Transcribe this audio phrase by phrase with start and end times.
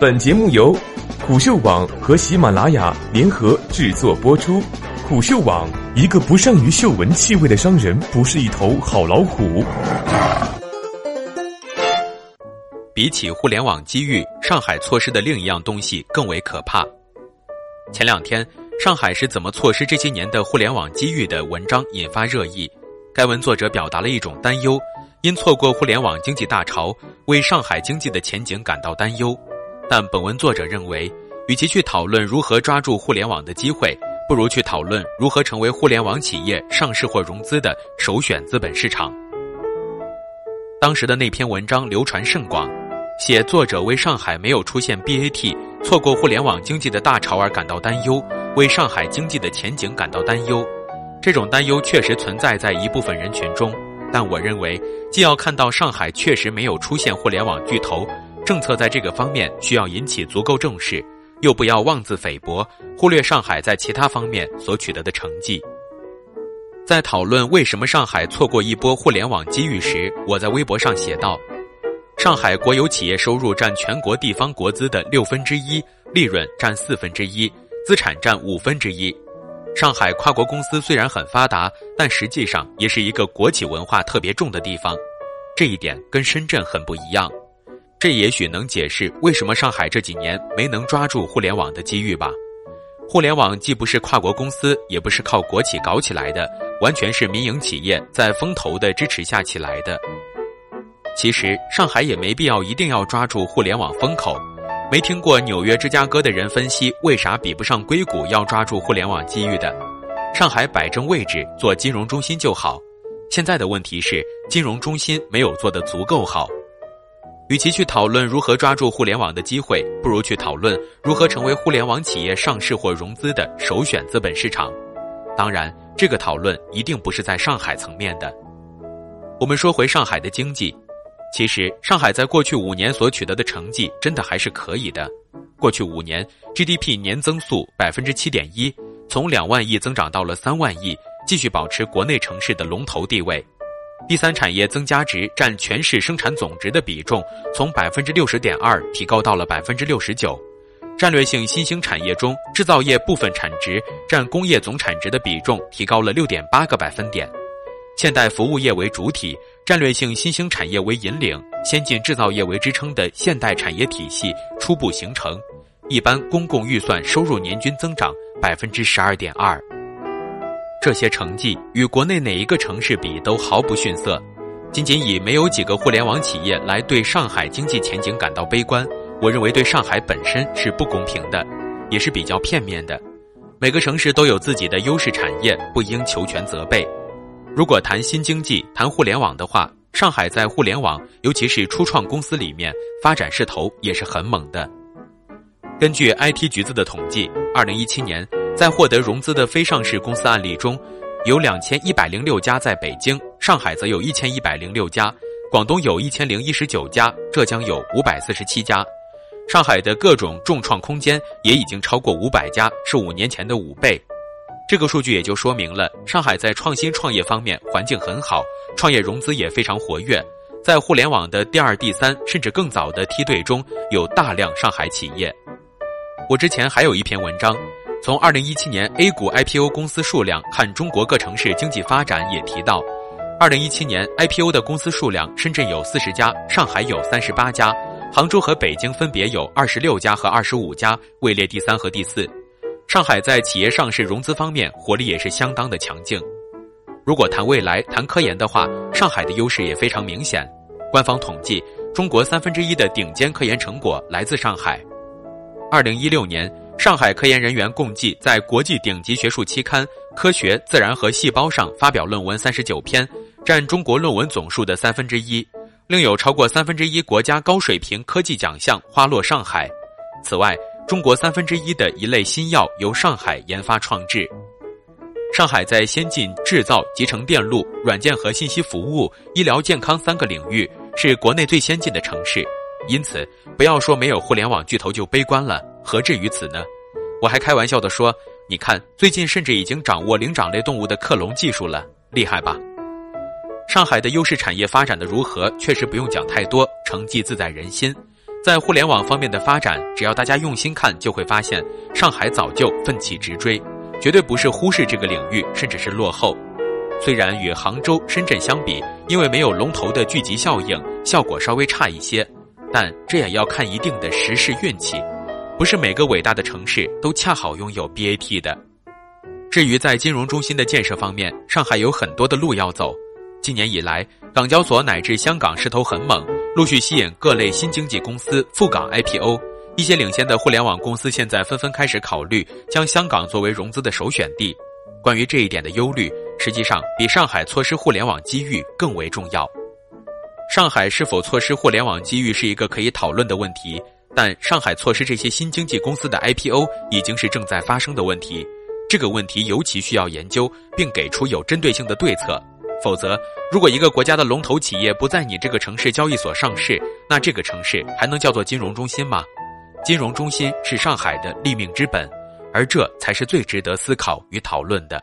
[0.00, 0.72] 本节目由
[1.26, 4.62] 虎嗅网和喜马拉雅联合制作播出。
[5.08, 9.64] 虎嗅网：一个不善于嗅闻气味的商人，不是一头好老虎。
[12.94, 16.86] 比起互联网机遇，上海错失的另一样东西更为可怕。
[17.92, 18.46] 前两天，
[18.78, 22.70] 上海是怎么错失这些年的互联网机遇的文章引发热议。
[23.12, 24.78] 该文作者表达了一种担忧，
[25.22, 26.94] 因错过互联网经济大潮，
[27.24, 29.36] 为上海经济的前景感到担忧。
[29.90, 31.10] 但本文作者认为，
[31.46, 33.98] 与其去讨论如何抓住互联网的机会，
[34.28, 39.10] 不如去讨论如何成为互联网企业上市或融资的首选资本市场。
[40.78, 42.68] 当时的那篇文章流传甚广，
[43.18, 48.22] 写作者为上海没有出现 BAT、错过互联网经济的大潮而感到担忧，
[48.56, 50.62] 为上海经济的前景感到担忧。
[51.22, 53.74] 这种担忧确实存在在一部分人群中，
[54.12, 54.78] 但我认为，
[55.10, 58.06] 既要看到上海确实没有出现互联网巨头。
[58.48, 61.04] 政策在这个方面需要引起足够重视，
[61.42, 62.66] 又不要妄自菲薄，
[62.96, 65.60] 忽略上海在其他方面所取得的成绩。
[66.86, 71.38] 在讨论为什么上海错过一波互联网机遇时，我在微博上写道
[72.16, 77.52] ：“上海国有企业收入占全国地方国资的六分之一，利润占四分之一，
[77.86, 79.14] 资产占五分之一。
[79.76, 84.96] 上海跨国公司虽然很发达，但实际上也是一个国企文化特别重的地方，
[85.54, 87.30] 这一点跟深圳很不一样。”
[88.00, 92.30] 这也许能解释为什么上海这几年没能抓住互联网的机遇吧。
[93.08, 96.48] 互联网既不是跨国公司，也不是靠国企搞起来的，
[96.80, 99.98] 完全是民营企业在风投的支持下起来的。
[101.16, 104.36] 其实上海也没必要一定要抓住互联网风口。
[104.92, 109.74] 没听过纽约、芝加哥的人分析为啥比不上硅谷要抓住互联网机遇的？
[110.32, 112.80] 上海摆正位置做金融中心就好。
[113.28, 116.46] 现在的问题是金融中心没有做得足够好。
[117.48, 124.70] 与其去讨论如何抓住互联网的机会，不如去讨论如何成为互联网企业上市或融资的首选资本市场。
[125.34, 128.30] 当然，这个讨论一定不是在上海层面的。
[129.40, 130.76] 我们说回上海的经济，
[131.32, 135.10] 其实上海在过去五年所取得的成绩真的还是可以的。
[135.58, 138.70] 过去五年 GDP 年增速百分之七点一，
[139.08, 140.94] 从两万亿增长到了三万亿，
[141.26, 143.42] 继续保持国内城市的龙头地位。
[144.06, 147.22] 第三产业增加值占全市生产总值的比重
[147.54, 150.38] 从百分之六十点二提高到了百分之六十九，
[150.96, 157.28] 战略性新兴产业中制造业部分产值占工业总产值的比重提高了六点八个百分点，
[157.98, 159.36] 现代服务业为主体，
[159.66, 165.38] 战略性新兴产业为引领，先进制造业为支撑的现代产业体系初步形成，
[165.90, 168.10] 一般公共预算收入年均增长
[168.40, 169.62] 百分之十二点二。
[170.80, 174.22] 这些成绩与国内哪一个城市比都毫不逊色，
[174.70, 178.86] 仅仅以没有几个互联网企业来对上海经济前景感到悲观，
[179.20, 181.44] 我认为对上海本身是不公平的，
[181.90, 183.00] 也是比较片面的。
[183.58, 186.86] 每个城市都有自己的优势产业，不应求全责备。
[187.56, 192.72] 如果谈新经济、谈互联网的话，上海在互联网，尤其是初创公司里面
[193.02, 194.70] 发展势头也是很猛的。
[195.80, 198.24] 根据 IT 橘子的统计，二零一七年。
[198.58, 200.76] 在获得融资的非上市公司案例中，
[201.26, 205.14] 有两千一百零六家在北京，上海则有一千一百零六家，
[205.48, 208.84] 广东有一千零一十九家，浙江有五百四十七家。
[209.48, 213.96] 上海的各种重创空间也已经超过五百家，是五年前的五倍。
[214.68, 218.42] 这个数据也就说明了，上海在创新创业方面环境很好，
[218.76, 220.20] 创业融资也非常活跃。
[220.64, 225.32] 在互联网的第二、第三甚至更早的梯队中，有大量上海企业。
[226.28, 227.56] 我之前还有一篇文章。
[228.00, 232.80] 从二零一七年 A 股 IPO 公司数量看中国各城市经济发展，也提到，
[233.40, 237.74] 二零一七年 IPO 的公司数量，深圳有四十家，上海有三十八家，
[238.12, 242.24] 杭州和北京分别有二十六家和二十五家，位列第三和第四。
[242.86, 246.20] 上海在企业上市融资方面活力也是相当的强劲。
[247.04, 250.48] 如果谈未来、谈科研的话，上海的优势也非常明显。
[250.92, 254.80] 官方统计，中国三分之一的顶尖科研成果来自上海。
[255.68, 256.50] 二零一六年。
[256.78, 259.84] 上海科研人员共计在国际顶级学术期刊
[260.14, 263.06] 《科学》《自然》和《细胞》上发表论文三十九篇，
[263.44, 265.46] 占中国论文总数的三分之一。
[265.88, 269.68] 另有超过三分之一国家高水平科技奖项花落上海。
[270.22, 274.28] 此外，中国三分之一的一类新药由上海研发创制。
[275.34, 282.46] 上海在先进制造、集成电路、软件和信息服务、医疗健康三个领域是国内最先进的城市。
[282.86, 285.60] 因此，不要说没有互联网巨头就悲观了。
[285.88, 286.62] 何至于此呢？
[287.22, 288.14] 我还开玩笑的说
[288.46, 292.58] ：“你看，最近甚至已经掌握灵长类动物的克隆技术了，厉害吧？”
[293.72, 297.94] 上海的优势产业发展的如何，确实不用讲太多，成绩自在人心。
[298.44, 301.64] 在互联网方面的发展，只要大家用心看，就会发现
[301.94, 303.58] 上海早就奋起直追，
[303.98, 306.36] 绝对不是忽视这个领域，甚至是落后。
[307.00, 312.28] 虽然与杭州、深圳相比，因为没有龙头的聚集效应，效果稍微差一些，
[312.70, 314.96] 但这也要看一定的时势运气，
[315.58, 318.56] 不是每个伟大的城市都恰好拥有 BAT 的。
[319.50, 322.94] 至于在金融中心的建设方面，上海有很多的路要走。
[323.42, 326.24] 今年以来，港交所乃至香港势头很猛，
[326.54, 329.36] 陆续吸引各类新经济公司赴港 IPO。
[329.76, 334.54] 一些领先的互联网公司现在纷纷开始考虑将香港作为融资的首选地。
[335.02, 336.08] 关于这一点的忧虑，
[336.38, 339.44] 实际上比上海错失互联网机遇更为重要。
[340.54, 343.82] 上海是否错失互联网机遇是一个可以讨论的问题，
[344.14, 348.46] 但上海错失这些新经济公司的 IPO 已经是正在发生的问题。
[348.88, 352.42] 这个问题尤其需要研究，并给出有针对性的对策。
[352.82, 353.18] 否则，
[353.52, 359.24] 如果一个国家的龙头企业不在你这个城市交易所上市，那这个城市还能叫做金融中心吗？
[359.84, 362.08] 金融中心是上海的立命之本，
[362.52, 365.02] 而这才是最值得思考与讨论的。